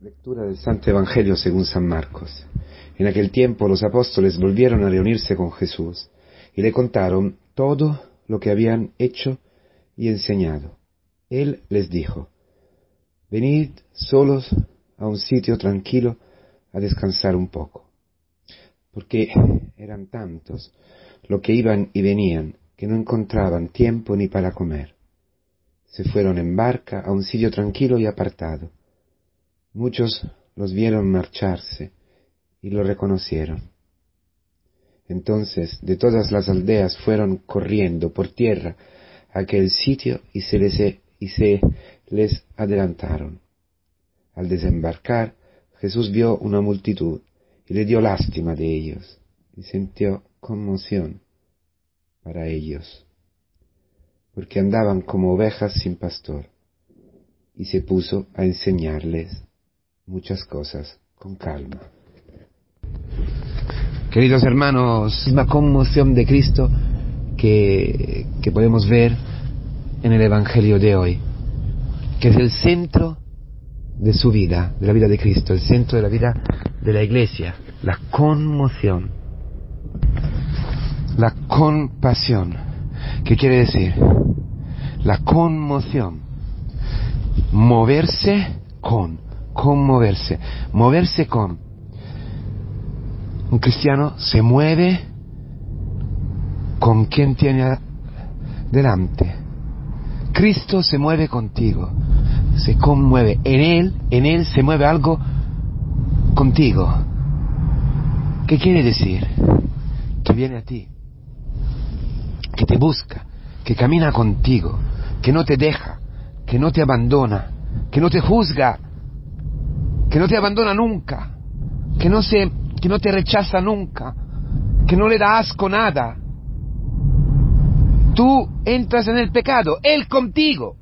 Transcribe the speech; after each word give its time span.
Lectura 0.00 0.44
del 0.44 0.56
Santo 0.56 0.90
Evangelio 0.90 1.34
según 1.34 1.64
San 1.64 1.84
Marcos. 1.84 2.46
En 2.98 3.08
aquel 3.08 3.32
tiempo 3.32 3.66
los 3.66 3.82
apóstoles 3.82 4.38
volvieron 4.38 4.84
a 4.84 4.88
reunirse 4.88 5.34
con 5.34 5.50
Jesús 5.50 6.08
y 6.54 6.62
le 6.62 6.70
contaron 6.70 7.36
todo 7.54 8.00
lo 8.28 8.38
que 8.38 8.52
habían 8.52 8.92
hecho 8.98 9.38
y 9.96 10.06
enseñado. 10.06 10.78
Él 11.28 11.62
les 11.68 11.90
dijo, 11.90 12.28
Venid 13.28 13.70
solos 13.92 14.48
a 14.98 15.08
un 15.08 15.18
sitio 15.18 15.58
tranquilo 15.58 16.16
a 16.72 16.78
descansar 16.78 17.34
un 17.34 17.48
poco, 17.48 17.90
porque 18.92 19.32
eran 19.76 20.06
tantos 20.06 20.72
los 21.26 21.40
que 21.40 21.54
iban 21.54 21.90
y 21.92 22.02
venían 22.02 22.54
que 22.76 22.86
no 22.86 22.94
encontraban 22.94 23.70
tiempo 23.70 24.14
ni 24.14 24.28
para 24.28 24.52
comer. 24.52 24.94
Se 25.86 26.04
fueron 26.04 26.38
en 26.38 26.54
barca 26.54 27.00
a 27.00 27.10
un 27.10 27.24
sitio 27.24 27.50
tranquilo 27.50 27.98
y 27.98 28.06
apartado. 28.06 28.70
Muchos 29.78 30.26
los 30.56 30.72
vieron 30.72 31.08
marcharse 31.08 31.92
y 32.60 32.70
lo 32.70 32.82
reconocieron. 32.82 33.70
Entonces 35.06 35.78
de 35.82 35.96
todas 35.96 36.32
las 36.32 36.48
aldeas 36.48 36.98
fueron 36.98 37.36
corriendo 37.36 38.12
por 38.12 38.26
tierra 38.26 38.74
a 39.32 39.38
aquel 39.38 39.70
sitio 39.70 40.20
y 40.32 40.40
se 40.40 40.58
les, 40.58 40.80
y 41.20 41.28
se 41.28 41.60
les 42.08 42.42
adelantaron. 42.56 43.40
Al 44.34 44.48
desembarcar, 44.48 45.36
Jesús 45.76 46.10
vio 46.10 46.36
una 46.38 46.60
multitud 46.60 47.20
y 47.64 47.74
le 47.74 47.84
dio 47.84 48.00
lástima 48.00 48.56
de 48.56 48.66
ellos 48.66 49.20
y 49.54 49.62
sintió 49.62 50.24
conmoción 50.40 51.20
para 52.24 52.48
ellos, 52.48 53.06
porque 54.34 54.58
andaban 54.58 55.02
como 55.02 55.34
ovejas 55.34 55.72
sin 55.74 55.94
pastor, 55.94 56.46
y 57.54 57.66
se 57.66 57.80
puso 57.80 58.26
a 58.34 58.44
enseñarles 58.44 59.44
muchas 60.08 60.44
cosas 60.44 60.98
con 61.16 61.36
calma. 61.36 61.80
Queridos 64.10 64.42
hermanos, 64.42 65.28
la 65.28 65.44
conmoción 65.44 66.14
de 66.14 66.24
Cristo 66.26 66.70
que, 67.36 68.26
que 68.40 68.50
podemos 68.50 68.88
ver 68.88 69.14
en 70.02 70.12
el 70.12 70.22
Evangelio 70.22 70.78
de 70.78 70.96
hoy, 70.96 71.18
que 72.20 72.28
es 72.28 72.36
el 72.36 72.50
centro 72.50 73.18
de 73.98 74.14
su 74.14 74.30
vida, 74.30 74.72
de 74.80 74.86
la 74.86 74.94
vida 74.94 75.08
de 75.08 75.18
Cristo, 75.18 75.52
el 75.52 75.60
centro 75.60 75.96
de 75.96 76.02
la 76.02 76.08
vida 76.08 76.34
de 76.80 76.92
la 76.92 77.02
iglesia, 77.02 77.54
la 77.82 77.98
conmoción, 78.10 79.10
la 81.18 81.34
compasión. 81.48 82.56
¿Qué 83.24 83.36
quiere 83.36 83.58
decir? 83.58 83.94
La 85.04 85.18
conmoción, 85.18 86.20
moverse 87.52 88.58
con, 88.80 89.27
conmoverse, 89.58 90.38
moverse 90.72 91.26
con. 91.26 91.58
Un 93.50 93.58
cristiano 93.58 94.14
se 94.16 94.40
mueve 94.40 95.00
con 96.78 97.06
quien 97.06 97.34
tiene 97.34 97.76
delante. 98.70 99.34
Cristo 100.32 100.80
se 100.80 100.96
mueve 100.96 101.26
contigo, 101.26 101.90
se 102.56 102.78
conmueve. 102.78 103.40
En 103.42 103.60
Él, 103.60 103.94
en 104.10 104.26
Él 104.26 104.46
se 104.46 104.62
mueve 104.62 104.86
algo 104.86 105.18
contigo. 106.34 106.88
¿Qué 108.46 108.58
quiere 108.58 108.84
decir? 108.84 109.26
Que 110.22 110.32
viene 110.34 110.58
a 110.58 110.62
ti, 110.62 110.86
que 112.54 112.64
te 112.64 112.76
busca, 112.76 113.26
que 113.64 113.74
camina 113.74 114.12
contigo, 114.12 114.78
que 115.20 115.32
no 115.32 115.44
te 115.44 115.56
deja, 115.56 115.98
que 116.46 116.60
no 116.60 116.70
te 116.70 116.80
abandona, 116.80 117.50
que 117.90 118.00
no 118.00 118.08
te 118.08 118.20
juzga, 118.20 118.78
que 120.10 120.18
no 120.18 120.28
te 120.28 120.36
abandona 120.36 120.74
nunca, 120.74 121.30
que 121.98 122.08
no 122.08 122.22
se, 122.22 122.50
que 122.80 122.88
no 122.88 122.98
te 122.98 123.12
rechaza 123.12 123.60
nunca, 123.60 124.14
que 124.86 124.96
no 124.96 125.08
le 125.08 125.18
da 125.18 125.38
asco 125.38 125.68
nada. 125.68 126.16
Tú 128.14 128.48
entras 128.64 129.06
en 129.08 129.18
el 129.18 129.30
pecado, 129.30 129.78
Él 129.82 130.08
contigo. 130.08 130.76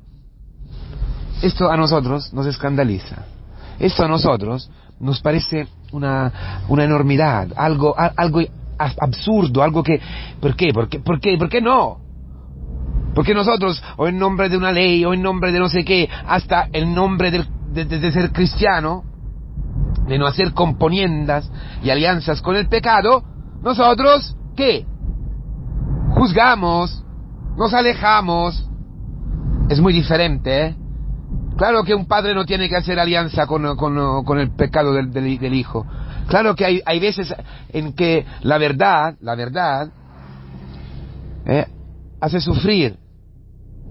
Esto 1.41 1.69
a 1.69 1.77
nosotros 1.77 2.33
nos 2.33 2.47
escandaliza. 2.47 3.25
Esto 3.79 4.05
a 4.05 4.07
nosotros 4.07 4.71
nos 4.99 5.21
parece 5.21 5.67
una, 5.91 6.63
una 6.67 6.83
enormidad, 6.83 7.49
algo, 7.55 7.95
algo 7.97 8.41
absurdo, 8.77 9.61
algo 9.61 9.83
que... 9.83 9.99
¿Por 10.39 10.55
qué? 10.55 10.73
¿Por 10.73 10.89
qué? 10.89 10.99
¿Por 10.99 11.19
qué? 11.19 11.37
¿Por 11.37 11.49
qué 11.49 11.61
no? 11.61 11.99
Porque 13.13 13.33
nosotros, 13.33 13.81
o 13.97 14.07
en 14.07 14.19
nombre 14.19 14.47
de 14.47 14.57
una 14.57 14.71
ley, 14.71 15.03
o 15.03 15.13
en 15.13 15.23
nombre 15.23 15.51
de 15.51 15.59
no 15.59 15.69
sé 15.69 15.83
qué, 15.83 16.07
hasta 16.27 16.69
el 16.71 16.93
nombre 16.93 17.31
de, 17.31 18.11
ser 18.11 18.31
cristiano, 18.31 19.03
de 20.07 20.17
no 20.17 20.25
hacer 20.25 20.53
componiendas 20.53 21.51
y 21.83 21.89
alianzas 21.89 22.41
con 22.41 22.55
el 22.55 22.67
pecado, 22.67 23.23
nosotros, 23.61 24.35
¿qué? 24.55 24.85
Juzgamos, 26.11 27.03
nos 27.57 27.73
alejamos. 27.73 28.69
Es 29.69 29.81
muy 29.81 29.93
diferente, 29.93 30.67
¿eh? 30.67 30.75
Claro 31.57 31.83
que 31.83 31.95
un 31.95 32.05
padre 32.05 32.35
no 32.35 32.45
tiene 32.45 32.69
que 32.69 32.77
hacer 32.77 32.99
alianza 32.99 33.47
con, 33.47 33.65
el 34.39 34.51
pecado 34.51 34.93
del, 34.93 35.53
hijo. 35.53 35.85
Claro 36.27 36.55
que 36.55 36.81
hay, 36.85 36.99
veces 36.99 37.33
en 37.69 37.93
que 37.93 38.25
la 38.41 38.59
verdad, 38.59 39.15
la 39.21 39.33
verdad, 39.33 39.89
eh, 41.45 41.65
hace 42.21 42.39
sufrir 42.39 42.97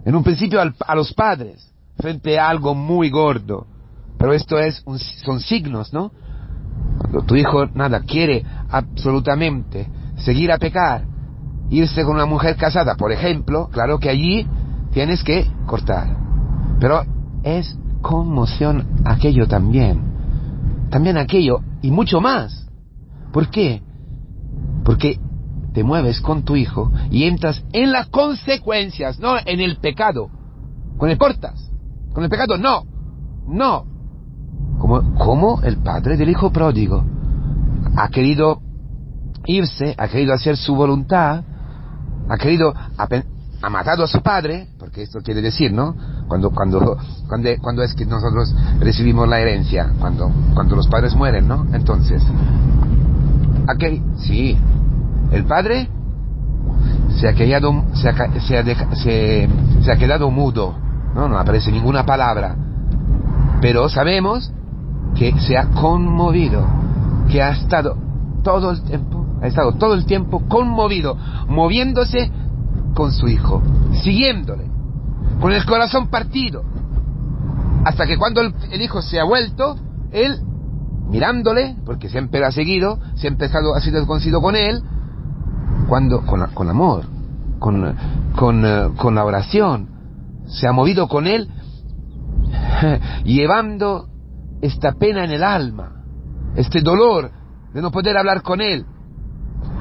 en 0.05 0.15
un 0.15 0.23
principio 0.23 0.61
a 0.61 0.95
los 0.95 1.13
padres 1.13 1.73
frente 1.99 2.39
a 2.39 2.49
algo 2.49 2.75
muy 2.75 3.11
gordo. 3.11 3.67
Pero 4.19 4.33
esto 4.33 4.59
es 4.59 4.83
un, 4.87 4.99
son 4.99 5.41
signos, 5.41 5.93
¿no? 5.93 6.13
Cuando 6.99 7.23
tu 7.23 7.37
hijo 7.37 7.67
nada 7.75 8.01
quiere 8.01 8.45
absolutamente 8.71 9.89
seguir 10.17 10.51
a 10.53 10.59
pecar, 10.59 11.05
irse 11.71 12.05
con 12.05 12.15
una 12.15 12.27
mujer 12.27 12.57
casada, 12.57 12.97
por 12.97 13.13
ejemplo, 13.13 13.69
claro 13.71 13.99
que 13.99 14.09
allí 14.09 14.47
tienes 14.93 15.23
que 15.23 15.51
cortar. 15.67 16.17
Pero 16.81 17.03
es 17.43 17.79
conmoción 18.03 19.03
aquello 19.05 19.47
también. 19.47 20.03
También 20.91 21.19
aquello 21.19 21.61
y 21.83 21.91
mucho 21.91 22.21
más. 22.21 22.69
¿Por 23.33 23.51
qué? 23.51 23.83
Porque 24.85 25.19
te 25.75 25.85
mueves 25.85 26.21
con 26.21 26.43
tu 26.43 26.57
hijo 26.57 26.91
y 27.11 27.25
entras 27.25 27.65
en 27.73 27.93
las 27.93 28.07
consecuencias, 28.07 29.19
no 29.19 29.37
en 29.45 29.61
el 29.61 29.77
pecado. 29.77 30.31
Con 30.97 31.11
el 31.11 31.19
portas. 31.19 31.71
Con 32.15 32.25
el 32.25 32.31
pecado, 32.31 32.57
no. 32.57 32.85
No. 33.47 33.96
Como, 34.79 35.15
como 35.15 35.63
el 35.63 35.79
padre 35.79 36.17
del 36.17 36.29
hijo 36.29 36.51
pródigo 36.51 37.05
ha 37.97 38.09
querido 38.09 38.61
irse, 39.47 39.95
ha 39.97 40.09
querido 40.09 40.35
hacer 40.35 40.57
su 40.57 40.75
voluntad, 40.75 41.43
ha 42.29 42.37
querido, 42.37 42.75
ha 42.97 43.71
matado 43.71 44.05
a 44.05 44.07
su 44.07 44.21
padre, 44.23 44.69
porque 44.79 45.03
esto 45.03 45.21
quiere 45.21 45.41
decir, 45.41 45.73
¿no? 45.73 45.95
Cuando, 46.29 46.51
cuando, 46.51 46.99
cuando, 47.29 47.49
cuando 47.61 47.83
es 47.83 47.95
que 47.95 48.05
nosotros 48.05 48.55
recibimos 48.81 49.29
la 49.29 49.41
herencia, 49.41 49.93
cuando, 49.99 50.31
cuando 50.55 50.77
los 50.77 50.89
padres 50.89 51.15
mueren, 51.15 51.49
¿no? 51.49 51.67
Entonces, 51.73 52.23
aquel, 53.69 54.03
sí, 54.19 54.59
el 55.31 55.45
padre 55.45 55.89
se 57.19 57.29
ha 57.29 57.33
quedado, 57.33 57.85
se 57.95 58.09
ha, 58.09 58.41
se 58.41 58.59
ha, 58.59 58.63
deja, 58.63 58.95
se, 58.97 59.49
se 59.81 59.93
ha 59.93 59.97
quedado 59.97 60.31
mudo, 60.31 60.75
¿no? 61.15 61.29
No 61.29 61.39
aparece 61.39 61.73
ninguna 61.73 62.05
palabra, 62.05 62.57
pero 63.61 63.89
sabemos 63.89 64.53
que 65.17 65.33
se 65.41 65.57
ha 65.57 65.69
conmovido, 65.71 66.65
que 67.31 67.43
ha 67.43 67.51
estado 67.51 67.97
todo 68.43 68.71
el 68.71 68.83
tiempo, 68.83 69.27
ha 69.43 69.47
estado 69.47 69.73
todo 69.73 69.95
el 69.95 70.05
tiempo 70.05 70.47
conmovido, 70.49 71.17
moviéndose 71.49 72.31
con 72.95 73.13
su 73.13 73.27
hijo, 73.29 73.63
siguiéndole, 74.03 74.67
con 75.41 75.53
el 75.53 75.65
corazón 75.65 76.09
partido, 76.09 76.63
hasta 77.85 78.07
que 78.07 78.19
cuando 78.19 78.41
el, 78.41 78.83
hijo 78.83 79.01
se 79.03 79.19
ha 79.21 79.25
vuelto, 79.25 79.77
él 80.13 80.41
mirándole, 81.09 81.77
porque 81.85 82.09
siempre 82.09 82.45
ha 82.45 82.51
seguido, 82.51 82.99
siempre 83.15 83.45
ha, 83.45 83.49
estado, 83.49 83.75
ha 83.75 83.81
sido 83.81 84.07
conocido 84.07 84.41
con 84.43 84.57
él, 84.57 84.83
cuando 85.89 86.23
con, 86.23 86.47
con 86.53 86.69
amor, 86.69 87.05
con, 87.59 87.95
con, 88.35 88.65
uh, 88.65 88.95
con 88.97 89.15
la 89.15 89.25
oración, 89.25 89.89
se 90.47 90.67
ha 90.67 90.73
movido 90.73 91.09
con 91.09 91.27
él, 91.27 91.49
llevando 93.25 94.09
esta 94.61 94.93
pena 94.93 95.25
en 95.25 95.31
el 95.31 95.43
alma, 95.43 96.05
este 96.57 96.81
dolor 96.81 97.31
de 97.73 97.83
no 97.83 97.91
poder 97.91 98.17
hablar 98.17 98.43
con 98.43 98.61
él. 98.61 98.87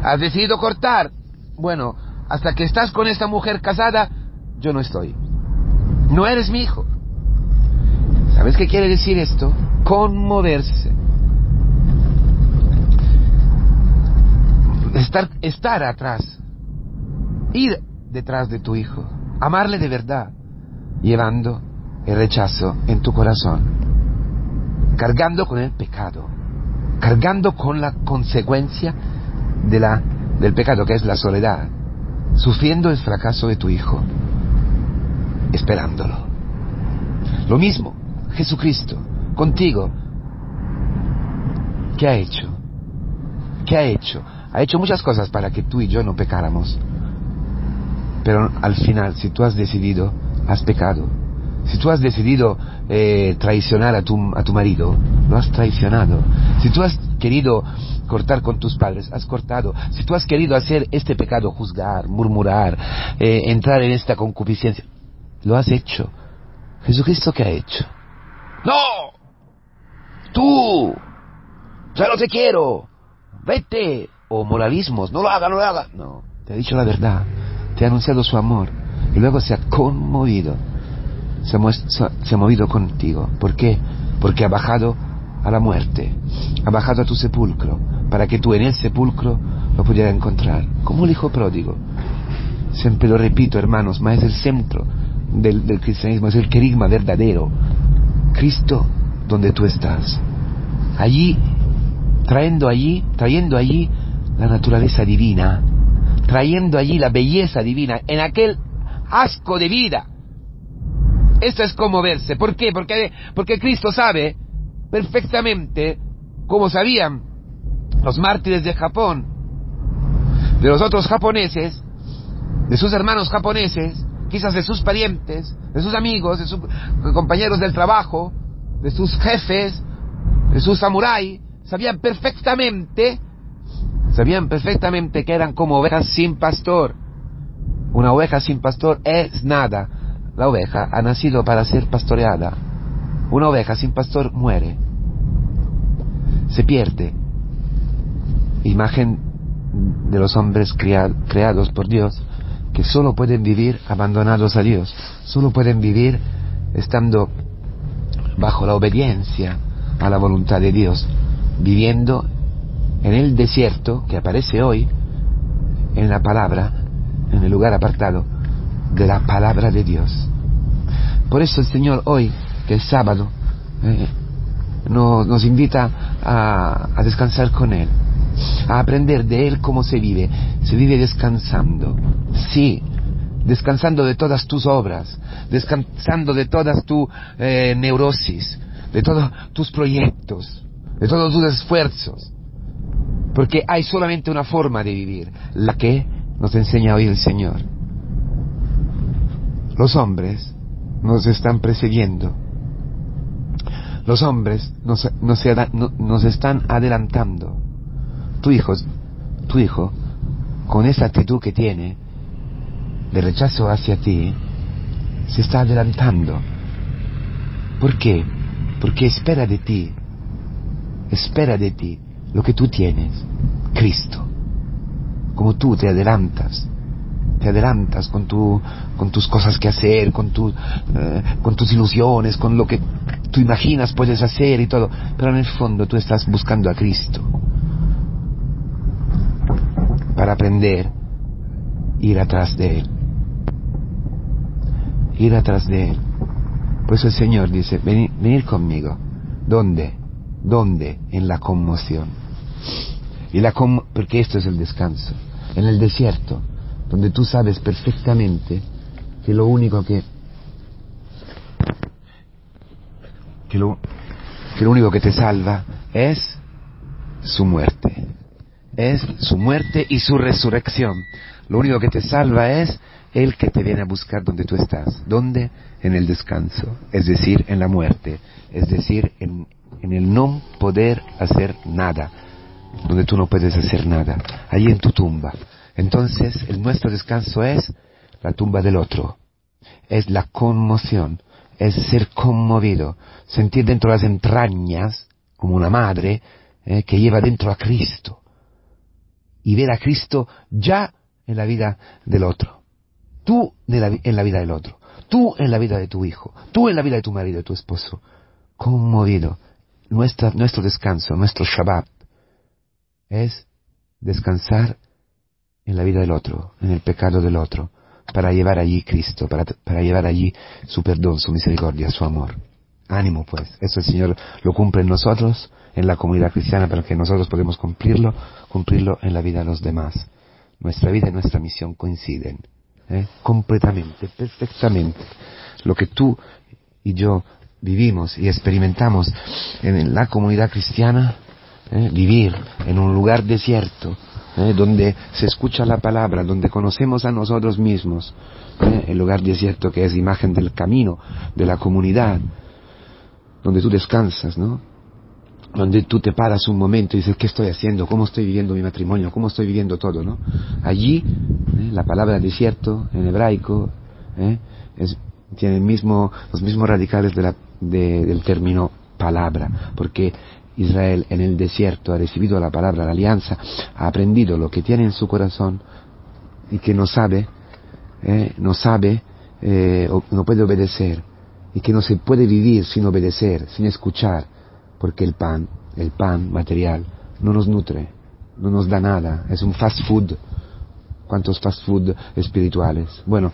Has 0.03 0.19
decidido 0.19 0.57
cortar. 0.57 1.11
Bueno, 1.57 1.95
hasta 2.29 2.53
que 2.53 2.63
estás 2.63 2.91
con 2.91 3.07
esta 3.07 3.27
mujer 3.27 3.61
casada, 3.61 4.09
yo 4.59 4.73
no 4.73 4.79
estoy. 4.79 5.15
No 6.09 6.27
eres 6.27 6.49
mi 6.49 6.61
hijo. 6.61 6.85
¿Sabes 8.35 8.57
qué 8.57 8.67
quiere 8.67 8.89
decir 8.89 9.17
esto? 9.17 9.53
Conmoverse. 9.83 10.91
Estar, 14.93 15.29
estar 15.41 15.83
atrás. 15.83 16.39
Ir 17.53 17.79
detrás 18.11 18.49
de 18.49 18.59
tu 18.59 18.75
hijo. 18.75 19.05
Amarle 19.39 19.79
de 19.79 19.87
verdad. 19.87 20.31
Llevando 21.01 21.61
el 22.05 22.15
rechazo 22.17 22.75
en 22.87 23.01
tu 23.01 23.13
corazón. 23.13 23.84
Cargando 24.95 25.45
con 25.45 25.59
el 25.59 25.71
pecado, 25.71 26.27
cargando 26.99 27.53
con 27.53 27.81
la 27.81 27.93
consecuencia 27.93 28.93
de 29.63 29.79
la, 29.79 30.01
del 30.39 30.53
pecado 30.53 30.85
que 30.85 30.93
es 30.93 31.03
la 31.03 31.15
soledad, 31.15 31.67
sufriendo 32.35 32.89
el 32.89 32.97
fracaso 32.97 33.47
de 33.47 33.55
tu 33.55 33.69
hijo, 33.69 34.01
esperándolo. 35.51 36.25
Lo 37.47 37.57
mismo, 37.57 37.93
Jesucristo, 38.33 38.97
contigo, 39.35 39.89
¿qué 41.97 42.07
ha 42.07 42.15
hecho? 42.15 42.49
¿Qué 43.65 43.77
ha 43.77 43.83
hecho? 43.83 44.21
Ha 44.51 44.61
hecho 44.61 44.79
muchas 44.79 45.01
cosas 45.01 45.29
para 45.29 45.51
que 45.51 45.63
tú 45.63 45.81
y 45.81 45.87
yo 45.87 46.03
no 46.03 46.15
pecáramos. 46.15 46.77
Pero 48.23 48.51
al 48.61 48.75
final, 48.75 49.15
si 49.15 49.29
tú 49.29 49.43
has 49.43 49.55
decidido, 49.55 50.13
has 50.47 50.63
pecado. 50.63 51.07
Si 51.67 51.77
tú 51.77 51.89
has 51.89 51.99
decidido 51.99 52.57
eh, 52.89 53.35
traicionar 53.39 53.95
a 53.95 54.01
tu, 54.01 54.17
a 54.35 54.43
tu 54.43 54.53
marido, 54.53 54.95
lo 55.29 55.37
has 55.37 55.51
traicionado. 55.51 56.19
Si 56.61 56.69
tú 56.69 56.83
has 56.83 56.97
querido 57.19 57.63
cortar 58.07 58.41
con 58.41 58.59
tus 58.59 58.77
padres, 58.77 59.11
has 59.11 59.25
cortado. 59.25 59.73
Si 59.91 60.03
tú 60.03 60.15
has 60.15 60.25
querido 60.25 60.55
hacer 60.55 60.87
este 60.91 61.15
pecado, 61.15 61.51
juzgar, 61.51 62.07
murmurar, 62.07 62.77
eh, 63.19 63.43
entrar 63.45 63.81
en 63.81 63.91
esta 63.91 64.15
concupiscencia, 64.15 64.85
lo 65.43 65.55
has 65.55 65.67
hecho. 65.69 66.09
Jesucristo, 66.83 67.31
¿qué 67.31 67.43
ha 67.43 67.49
hecho? 67.49 67.85
¡No! 68.63 68.73
¡Tú! 70.33 70.93
¡Ya 71.95 72.07
no 72.07 72.17
te 72.17 72.27
quiero! 72.27 72.87
¡Vete! 73.43 74.09
O 74.27 74.43
moralismos, 74.43 75.11
no 75.11 75.21
lo 75.21 75.29
haga, 75.29 75.49
no 75.49 75.55
lo 75.55 75.61
haga. 75.61 75.87
No, 75.93 76.23
te 76.45 76.53
ha 76.53 76.55
dicho 76.55 76.75
la 76.75 76.83
verdad, 76.83 77.23
te 77.77 77.85
ha 77.85 77.87
anunciado 77.87 78.23
su 78.23 78.37
amor 78.37 78.69
y 79.13 79.19
luego 79.19 79.39
se 79.39 79.53
ha 79.53 79.59
conmovido, 79.69 80.55
se 81.45 82.33
ha, 82.33 82.37
movido 82.37 82.67
contigo. 82.67 83.29
¿Por 83.39 83.55
qué? 83.55 83.77
Porque 84.19 84.43
ha 84.43 84.47
bajado 84.47 84.95
a 85.43 85.51
la 85.51 85.59
muerte, 85.59 86.11
ha 86.65 86.69
bajado 86.71 87.03
a 87.03 87.05
tu 87.05 87.15
sepulcro, 87.15 87.79
para 88.09 88.27
que 88.27 88.39
tú 88.39 88.53
en 88.53 88.63
el 88.63 88.73
sepulcro 88.73 89.39
lo 89.77 89.83
pudieras 89.83 90.13
encontrar, 90.13 90.65
como 90.83 91.05
el 91.05 91.11
hijo 91.11 91.29
pródigo. 91.29 91.75
Siempre 92.71 93.07
lo 93.07 93.17
repito, 93.17 93.59
hermanos, 93.59 94.01
mas 94.01 94.17
es 94.17 94.23
el 94.23 94.31
centro 94.33 94.85
del, 95.31 95.65
del 95.67 95.79
cristianismo, 95.79 96.27
es 96.27 96.35
el 96.35 96.49
querigma 96.49 96.87
verdadero. 96.87 97.49
Cristo 98.33 98.85
donde 99.27 99.53
tú 99.53 99.65
estás. 99.65 100.19
Allí, 100.97 101.37
trayendo 102.25 102.67
allí, 102.67 103.03
trayendo 103.15 103.55
allí 103.55 103.89
la 104.37 104.47
naturaleza 104.47 105.05
divina, 105.05 105.61
trayendo 106.25 106.77
allí 106.77 106.97
la 106.97 107.09
belleza 107.09 107.61
divina, 107.61 108.01
en 108.07 108.19
aquel 108.19 108.57
asco 109.09 109.59
de 109.59 109.69
vida. 109.69 110.07
Esto 111.45 111.61
es 111.61 111.73
como 111.73 112.01
verse. 112.01 112.35
¿Por 112.35 112.55
qué? 112.55 112.71
Porque, 112.73 113.11
porque 113.35 113.59
Cristo 113.59 113.91
sabe 113.91 114.35
perfectamente, 114.89 115.99
como 116.47 116.71
sabían 116.71 117.21
los 118.03 118.17
mártires 118.17 118.63
de 118.63 118.73
Japón, 118.73 119.27
de 120.59 120.67
los 120.67 120.81
otros 120.81 121.05
japoneses, 121.05 121.83
de 122.67 122.77
sus 122.77 122.91
hermanos 122.93 123.29
japoneses, 123.29 124.03
quizás 124.27 124.55
de 124.55 124.63
sus 124.63 124.81
parientes, 124.81 125.55
de 125.71 125.81
sus 125.83 125.93
amigos, 125.93 126.39
de 126.39 126.47
sus 126.47 126.59
compañeros 127.13 127.59
del 127.59 127.73
trabajo, 127.73 128.33
de 128.81 128.89
sus 128.89 129.15
jefes, 129.19 129.83
de 130.51 130.59
sus 130.59 130.79
samuráis, 130.79 131.41
sabían 131.63 131.99
perfectamente, 131.99 133.19
sabían 134.13 134.49
perfectamente 134.49 135.23
que 135.23 135.33
eran 135.33 135.53
como 135.53 135.77
ovejas 135.77 136.07
sin 136.09 136.37
pastor. 136.37 136.95
Una 137.93 138.13
oveja 138.13 138.39
sin 138.39 138.61
pastor 138.61 138.99
es 139.03 139.43
nada. 139.43 139.89
La 140.37 140.49
oveja 140.49 140.89
ha 140.91 141.01
nacido 141.01 141.43
para 141.43 141.63
ser 141.63 141.87
pastoreada. 141.87 142.53
Una 143.31 143.47
oveja 143.47 143.75
sin 143.75 143.93
pastor 143.93 144.33
muere. 144.33 144.77
Se 146.49 146.63
pierde. 146.63 147.13
Imagen 148.63 149.19
de 150.09 150.19
los 150.19 150.35
hombres 150.35 150.73
creados 150.73 151.71
por 151.71 151.87
Dios 151.87 152.21
que 152.73 152.83
solo 152.83 153.15
pueden 153.15 153.43
vivir 153.43 153.79
abandonados 153.87 154.57
a 154.57 154.61
Dios, 154.61 154.93
solo 155.23 155.51
pueden 155.51 155.79
vivir 155.79 156.19
estando 156.73 157.29
bajo 158.37 158.65
la 158.65 158.75
obediencia 158.75 159.57
a 159.99 160.09
la 160.09 160.17
voluntad 160.17 160.59
de 160.59 160.73
Dios, 160.73 161.07
viviendo 161.61 162.25
en 163.01 163.13
el 163.13 163.37
desierto 163.37 164.03
que 164.09 164.17
aparece 164.17 164.61
hoy, 164.61 164.89
en 165.95 166.09
la 166.09 166.21
palabra, 166.21 166.73
en 167.31 167.43
el 167.45 167.51
lugar 167.51 167.73
apartado 167.73 168.34
de 168.95 169.07
la 169.07 169.19
palabra 169.21 169.71
de 169.71 169.83
Dios. 169.83 170.11
Por 171.29 171.41
eso 171.41 171.61
el 171.61 171.67
Señor 171.67 172.01
hoy, 172.05 172.31
que 172.67 172.75
es 172.75 172.83
sábado, 172.83 173.27
eh, 173.83 174.07
nos 174.89 175.43
invita 175.43 175.89
a, 176.23 177.01
descansar 177.03 177.51
con 177.51 177.73
Él, 177.73 177.89
a 178.67 178.79
aprender 178.79 179.25
de 179.25 179.47
Él 179.47 179.59
cómo 179.59 179.83
se 179.83 179.99
vive. 179.99 180.29
Se 180.63 180.75
vive 180.75 180.97
descansando, 180.97 181.95
sí, 182.51 182.81
descansando 183.45 184.05
de 184.05 184.15
todas 184.15 184.47
tus 184.47 184.65
obras, 184.65 185.19
descansando 185.49 186.33
de 186.33 186.45
todas 186.45 186.85
tus 186.85 187.07
eh, 187.37 187.75
neurosis, 187.77 188.59
de 188.93 189.01
todos 189.01 189.31
tus 189.53 189.71
proyectos, 189.71 190.63
de 190.99 191.07
todos 191.07 191.33
tus 191.33 191.43
esfuerzos. 191.43 192.31
Porque 193.33 193.63
hay 193.67 193.83
solamente 193.83 194.31
una 194.31 194.43
forma 194.43 194.83
de 194.83 194.93
vivir, 194.93 195.31
la 195.53 195.73
que 195.73 196.05
nos 196.39 196.55
enseña 196.55 196.95
hoy 196.95 197.07
el 197.07 197.17
Señor. 197.17 197.74
Los 199.77 199.95
hombres 199.95 200.55
nos 201.01 201.25
están 201.25 201.59
precediendo. 201.59 202.33
Los 204.05 204.21
hombres 204.21 204.73
nos, 204.83 205.09
nos 205.21 206.23
están 206.23 206.63
adelantando. 206.67 207.57
Tu 208.41 208.51
hijo, 208.51 208.73
tu 209.47 209.59
hijo, 209.59 209.91
con 210.67 210.85
esa 210.85 211.05
actitud 211.05 211.39
que 211.39 211.51
tiene, 211.51 211.97
de 213.11 213.21
rechazo 213.21 213.69
hacia 213.69 213.97
ti, 213.97 214.33
se 215.27 215.41
está 215.41 215.61
adelantando. 215.61 216.39
¿Por 217.79 217.97
qué? 217.97 218.23
Porque 218.79 219.07
espera 219.07 219.47
de 219.47 219.57
ti, 219.57 219.93
espera 221.09 221.57
de 221.57 221.71
ti 221.71 221.99
lo 222.33 222.43
que 222.43 222.53
tú 222.53 222.67
tienes, 222.67 223.11
Cristo. 223.73 224.25
Como 225.33 225.55
tú 225.55 225.75
te 225.75 225.89
adelantas, 225.89 226.67
adelantas 227.49 228.07
con, 228.09 228.25
tu, 228.25 228.61
con 228.97 229.11
tus 229.11 229.27
cosas 229.27 229.57
que 229.57 229.67
hacer, 229.67 230.11
con, 230.11 230.29
tu, 230.29 230.49
eh, 230.49 231.23
con 231.41 231.55
tus 231.55 231.71
ilusiones, 231.71 232.37
con 232.37 232.57
lo 232.57 232.65
que 232.65 232.79
tú 233.31 233.39
imaginas 233.39 233.93
puedes 233.93 234.21
hacer 234.21 234.59
y 234.59 234.67
todo, 234.67 234.89
pero 235.17 235.31
en 235.31 235.37
el 235.37 235.45
fondo 235.45 235.85
tú 235.85 235.97
estás 235.97 236.25
buscando 236.27 236.69
a 236.69 236.73
Cristo 236.73 237.21
para 240.15 240.33
aprender, 240.33 240.89
ir 241.99 242.19
atrás 242.19 242.55
de 242.55 242.79
Él. 242.79 242.89
Ir 245.17 245.35
atrás 245.35 245.67
de 245.67 245.91
Él. 245.91 245.97
Pues 246.87 247.03
el 247.03 247.11
Señor 247.11 247.49
dice, 247.51 247.79
venir, 247.83 248.45
conmigo. 248.45 248.97
¿Dónde? 249.47 249.93
¿Dónde? 250.43 250.99
En 251.11 251.27
la 251.27 251.39
conmoción. 251.39 252.07
Y 253.33 253.41
la 253.41 253.51
porque 253.51 254.19
esto 254.19 254.37
es 254.37 254.45
el 254.45 254.57
descanso. 254.57 255.13
En 255.55 255.65
el 255.65 255.79
desierto, 255.79 256.41
donde 256.89 257.09
tú 257.09 257.23
sabes 257.25 257.59
perfectamente 257.59 258.61
que 259.25 259.33
lo 259.33 259.47
único 259.47 259.83
que 259.83 260.03
que 263.49 263.57
lo, 263.57 263.77
que 264.57 264.65
lo 264.65 264.71
único 264.71 264.91
que 264.91 264.99
te 264.99 265.11
salva 265.11 265.63
es 265.93 266.37
su 267.21 267.45
muerte. 267.45 268.07
Es 268.75 269.01
su 269.19 269.37
muerte 269.37 269.85
y 269.87 269.99
su 269.99 270.17
resurrección. 270.17 271.05
Lo 271.47 271.59
único 271.59 271.79
que 271.79 271.89
te 271.89 272.01
salva 272.01 272.51
es 272.51 272.79
el 273.13 273.35
que 273.37 273.49
te 273.49 273.63
viene 273.63 273.81
a 273.81 273.85
buscar 273.85 274.23
donde 274.23 274.43
tú 274.43 274.55
estás. 274.55 275.01
¿Dónde? 275.07 275.49
En 275.81 275.95
el 275.95 276.05
descanso, 276.07 276.77
es 276.91 277.05
decir, 277.05 277.45
en 277.47 277.59
la 277.59 277.67
muerte, 277.67 278.19
es 278.51 278.67
decir, 278.67 279.11
en, 279.19 279.47
en 279.81 279.93
el 279.93 280.11
no 280.11 280.41
poder 280.59 281.01
hacer 281.19 281.55
nada, 281.65 282.09
donde 282.87 283.05
tú 283.05 283.15
no 283.15 283.27
puedes 283.27 283.55
hacer 283.55 283.85
nada, 283.85 284.17
allí 284.49 284.65
en 284.65 284.79
tu 284.79 284.91
tumba. 284.91 285.31
Entonces, 285.75 286.35
el 286.47 286.61
nuestro 286.61 286.89
descanso 286.89 287.43
es 287.43 287.73
la 288.21 288.31
tumba 288.31 288.61
del 288.61 288.77
otro, 288.77 289.17
es 289.89 290.09
la 290.09 290.23
conmoción, 290.23 291.21
es 291.57 291.75
ser 291.89 292.09
conmovido, 292.09 292.97
sentir 293.27 293.65
dentro 293.65 293.91
las 293.91 294.03
entrañas, 294.03 295.07
como 295.35 295.55
una 295.55 295.69
madre, 295.69 296.21
eh, 296.65 296.83
que 296.83 296.99
lleva 296.99 297.21
dentro 297.21 297.51
a 297.51 297.55
Cristo, 297.55 298.21
y 299.43 299.55
ver 299.55 299.69
a 299.69 299.77
Cristo 299.77 300.27
ya 300.49 300.93
en 301.27 301.35
la 301.35 301.45
vida 301.45 301.77
del 302.05 302.23
otro, 302.23 302.63
tú 303.23 303.53
en 303.67 304.15
la 304.15 304.23
vida 304.23 304.39
del 304.39 304.51
otro, 304.51 304.79
tú 305.09 305.35
en 305.37 305.51
la 305.51 305.57
vida 305.57 305.77
de 305.77 305.87
tu 305.87 306.05
hijo, 306.05 306.33
tú 306.51 306.69
en 306.69 306.75
la 306.75 306.81
vida 306.81 306.95
de 306.95 307.01
tu 307.01 307.11
marido, 307.11 307.37
de 307.37 307.43
tu 307.43 307.53
esposo, 307.53 308.01
conmovido. 308.55 309.37
nuestro 309.89 310.63
descanso, 310.63 311.15
nuestro 311.15 311.45
Shabbat, 311.45 311.87
es 313.09 313.45
descansar 313.99 314.77
en 315.65 315.75
la 315.75 315.83
vida 315.83 315.99
del 315.99 316.11
otro, 316.11 316.53
en 316.61 316.71
el 316.71 316.79
pecado 316.81 317.21
del 317.21 317.35
otro, 317.35 317.71
para 318.13 318.31
llevar 318.31 318.59
allí 318.59 318.83
Cristo, 318.83 319.27
para, 319.27 319.43
para 319.43 319.81
llevar 319.81 320.05
allí 320.05 320.33
su 320.67 320.83
perdón, 320.83 321.19
su 321.19 321.31
misericordia, 321.31 321.89
su 321.89 322.05
amor. 322.05 322.35
Ánimo 322.87 323.25
pues, 323.25 323.49
eso 323.61 323.79
el 323.79 323.85
Señor 323.85 324.15
lo 324.43 324.53
cumple 324.53 324.81
en 324.81 324.87
nosotros, 324.87 325.49
en 325.75 325.87
la 325.87 325.95
comunidad 325.95 326.31
cristiana, 326.31 326.67
pero 326.67 326.83
que 326.83 326.95
nosotros 326.95 327.27
podemos 327.27 327.57
cumplirlo, 327.57 328.13
cumplirlo 328.47 328.99
en 329.01 329.13
la 329.13 329.21
vida 329.21 329.39
de 329.39 329.45
los 329.45 329.61
demás. 329.61 330.07
Nuestra 330.59 330.91
vida 330.91 331.09
y 331.09 331.11
nuestra 331.11 331.39
misión 331.39 331.73
coinciden, 331.73 332.39
¿eh? 332.89 333.07
completamente, 333.23 334.07
perfectamente. 334.15 334.99
Lo 335.63 335.75
que 335.75 335.87
tú 335.87 336.17
y 336.83 336.93
yo 336.93 337.23
vivimos 337.59 338.17
y 338.17 338.27
experimentamos 338.27 339.11
en 339.63 339.93
la 339.93 340.07
comunidad 340.07 340.51
cristiana, 340.51 341.15
¿eh? 341.71 341.89
vivir 341.91 342.35
en 342.65 342.79
un 342.79 342.93
lugar 342.93 343.23
desierto, 343.23 343.95
¿eh? 344.37 344.53
donde 344.55 344.95
se 345.13 345.25
escucha 345.25 345.65
la 345.65 345.77
palabra, 345.77 346.23
donde 346.23 346.49
conocemos 346.49 347.05
a 347.05 347.11
nosotros 347.11 347.57
mismos, 347.57 348.13
el 348.87 348.97
lugar 348.97 349.21
desierto 349.21 349.71
que 349.71 349.85
es 349.85 349.95
imagen 349.95 350.33
del 350.33 350.53
camino, 350.53 350.97
de 351.35 351.45
la 351.45 351.57
comunidad, 351.57 352.19
donde 353.43 353.61
tú 353.61 353.69
descansas, 353.69 354.37
¿no? 354.37 354.59
Donde 355.53 355.83
tú 355.83 355.99
te 355.99 356.11
paras 356.11 356.47
un 356.47 356.57
momento 356.57 356.97
y 356.97 356.99
dices, 356.99 357.15
¿qué 357.15 357.27
estoy 357.27 357.47
haciendo? 357.47 357.85
¿Cómo 357.85 358.03
estoy 358.05 358.25
viviendo 358.25 358.53
mi 358.53 358.61
matrimonio? 358.61 359.11
¿Cómo 359.11 359.27
estoy 359.27 359.45
viviendo 359.45 359.77
todo, 359.77 360.03
no? 360.03 360.17
Allí, 360.63 360.97
¿eh? 360.97 361.69
la 361.71 361.83
palabra 361.83 362.19
desierto 362.19 362.89
en 362.93 363.07
hebraico 363.07 363.69
¿eh? 364.17 364.37
tiene 365.37 365.59
mismo, 365.59 366.11
los 366.31 366.41
mismos 366.41 366.67
radicales 366.67 367.13
del 367.61 368.23
término 368.23 368.71
palabra, 368.97 369.71
porque 369.75 370.13
Israel 370.57 371.05
en 371.09 371.21
el 371.21 371.37
desierto 371.37 371.93
ha 371.93 371.97
recibido 371.97 372.39
la 372.39 372.49
palabra, 372.49 372.85
la 372.85 372.91
alianza, 372.91 373.37
ha 373.75 373.87
aprendido 373.87 374.37
lo 374.37 374.49
que 374.49 374.61
tiene 374.61 374.83
en 374.83 374.91
su 374.91 375.07
corazón 375.07 375.61
y 376.51 376.59
que 376.59 376.73
no 376.73 376.85
sabe, 376.87 377.27
¿eh? 378.03 378.33
no 378.37 378.53
sabe, 378.53 379.01
eh, 379.41 379.89
no 380.11 380.23
puede 380.23 380.43
obedecer 380.43 381.03
y 381.53 381.61
que 381.61 381.73
no 381.73 381.81
se 381.81 381.95
puede 381.97 382.25
vivir 382.25 382.65
sin 382.65 382.85
obedecer, 382.85 383.47
sin 383.49 383.65
escuchar, 383.65 384.25
porque 384.77 385.03
el 385.03 385.13
pan, 385.13 385.47
el 385.77 385.91
pan 385.91 386.31
material, 386.31 386.85
no 387.21 387.33
nos 387.33 387.47
nutre, 387.47 387.89
no 388.37 388.49
nos 388.49 388.67
da 388.67 388.79
nada, 388.79 389.25
es 389.29 389.41
un 389.41 389.53
fast 389.53 389.81
food. 389.87 390.13
¿Cuántos 391.07 391.39
fast 391.39 391.63
food 391.65 391.95
espirituales? 392.15 393.03
Bueno, 393.05 393.31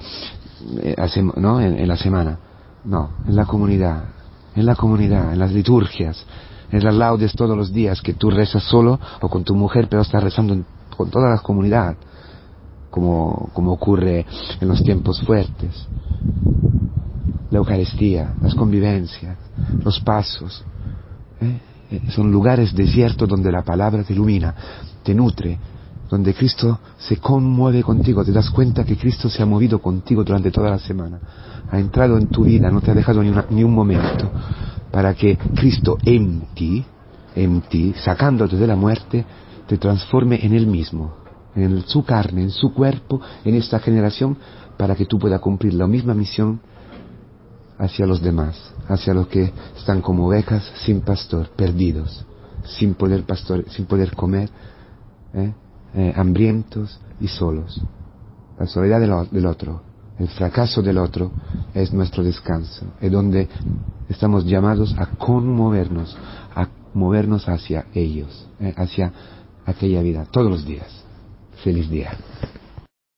eh, 0.84 0.96
¿no? 1.38 1.60
En, 1.62 1.88
la 1.88 1.98
semana. 1.98 2.38
No, 2.84 3.12
en 3.28 3.36
la 3.36 3.46
comunidad, 3.46 4.04
en 4.56 4.66
la 4.66 4.76
comunidad, 4.76 5.34
en 5.34 5.40
las 5.40 5.52
liturgias, 5.52 6.26
en 6.72 6.84
las 6.84 6.96
laudes 6.96 7.34
todos 7.34 7.58
los 7.58 7.72
días 7.72 8.02
que 8.02 8.14
tú 8.14 8.30
rezas 8.30 8.64
solo 8.64 9.00
o 9.22 9.30
con 9.30 9.44
tu 9.44 9.56
mujer, 9.56 9.88
pero 9.90 10.02
estás 10.02 10.24
rezando 10.24 10.58
con 10.96 11.10
toda 11.10 11.30
la 11.30 11.40
comunidad, 11.40 11.96
como, 12.90 13.50
como 13.54 13.74
ocurre 13.74 14.26
en 14.60 14.68
los 14.68 14.84
tiempos 14.84 15.22
fuertes 15.22 15.88
la 17.52 17.58
Eucaristía, 17.58 18.34
las 18.42 18.56
convivencias, 18.56 19.38
los 19.84 20.00
pasos. 20.00 20.64
¿eh? 21.42 21.60
Eh, 21.92 22.02
son 22.10 22.32
lugares 22.32 22.74
desiertos 22.74 23.28
donde 23.28 23.52
la 23.52 23.62
palabra 23.62 24.04
te 24.04 24.14
ilumina, 24.14 24.56
te 25.04 25.14
nutre, 25.14 25.60
donde 26.12 26.34
Cristo 26.34 26.78
se 26.98 27.18
conmueve 27.18 27.82
contigo, 27.82 28.26
te 28.26 28.34
das 28.34 28.50
cuenta 28.50 28.84
que 28.84 28.98
Cristo 28.98 29.30
se 29.30 29.42
ha 29.42 29.46
movido 29.46 29.82
contigo 29.82 30.26
durante 30.26 30.52
toda 30.52 30.70
la 30.70 30.78
semana, 30.78 31.20
ha 31.72 31.80
entrado 31.80 32.18
en 32.18 32.28
tu 32.28 32.44
vida, 32.44 32.70
no 32.70 32.82
te 32.82 32.92
ha 32.92 32.94
dejado 32.94 33.24
ni, 33.24 33.64
un 33.64 33.74
momento, 33.74 34.30
para 34.92 35.14
que 35.14 35.38
Cristo 35.56 35.98
en 36.04 36.48
ti, 36.54 36.84
en 37.34 37.62
ti, 37.62 37.94
sacándote 37.96 38.58
de 38.58 38.68
la 38.68 38.76
muerte, 38.76 39.24
te 39.66 39.78
transforme 39.78 40.46
en 40.46 40.54
Él 40.54 40.68
mismo, 40.68 41.14
en 41.56 41.82
su 41.88 42.04
carne, 42.04 42.44
en 42.44 42.52
su 42.52 42.74
cuerpo, 42.74 43.22
en 43.46 43.56
esta 43.56 43.80
generación, 43.80 44.38
para 44.78 44.98
que 44.98 45.06
tú 45.06 45.18
puedas 45.18 45.40
cumplir 45.40 45.74
la 45.76 45.88
misma 45.88 46.14
misión 46.14 46.60
hacia 47.80 48.06
los 48.06 48.22
demás, 48.22 48.74
hacia 48.90 49.14
los 49.14 49.28
que 49.28 49.54
están 49.78 50.02
como 50.02 50.28
ovejas 50.28 50.74
sin 50.84 51.00
pastor, 51.00 51.52
perdidos, 51.56 52.26
sin 52.66 52.96
poder, 52.96 53.24
pastor, 53.24 53.64
sin 53.70 53.86
poder 53.86 54.14
comer, 54.14 54.50
¿eh? 55.34 55.54
Eh, 55.94 56.14
hambrientos 56.16 57.02
y 57.20 57.28
solos. 57.28 57.82
La 58.58 58.66
soledad 58.66 59.02
del, 59.02 59.46
otro, 59.46 59.82
el 60.20 60.30
fracaso 60.30 60.82
del 60.82 60.98
otro 60.98 61.32
es 61.74 61.92
nuestro 61.92 62.24
descanso, 62.24 62.86
es 63.02 63.12
donde 63.12 63.50
estamos 64.08 64.46
llamados 64.46 64.96
a 64.98 65.08
conmovernos, 65.08 66.16
a 66.56 66.68
movernos 66.94 67.50
hacia 67.50 67.88
ellos, 67.94 68.48
¿eh? 68.62 68.74
hacia 68.78 69.12
aquella 69.66 70.02
vida, 70.02 70.26
todos 70.32 70.50
los 70.50 70.66
días. 70.66 70.88
Feliz 71.62 71.90
día. 71.90 72.12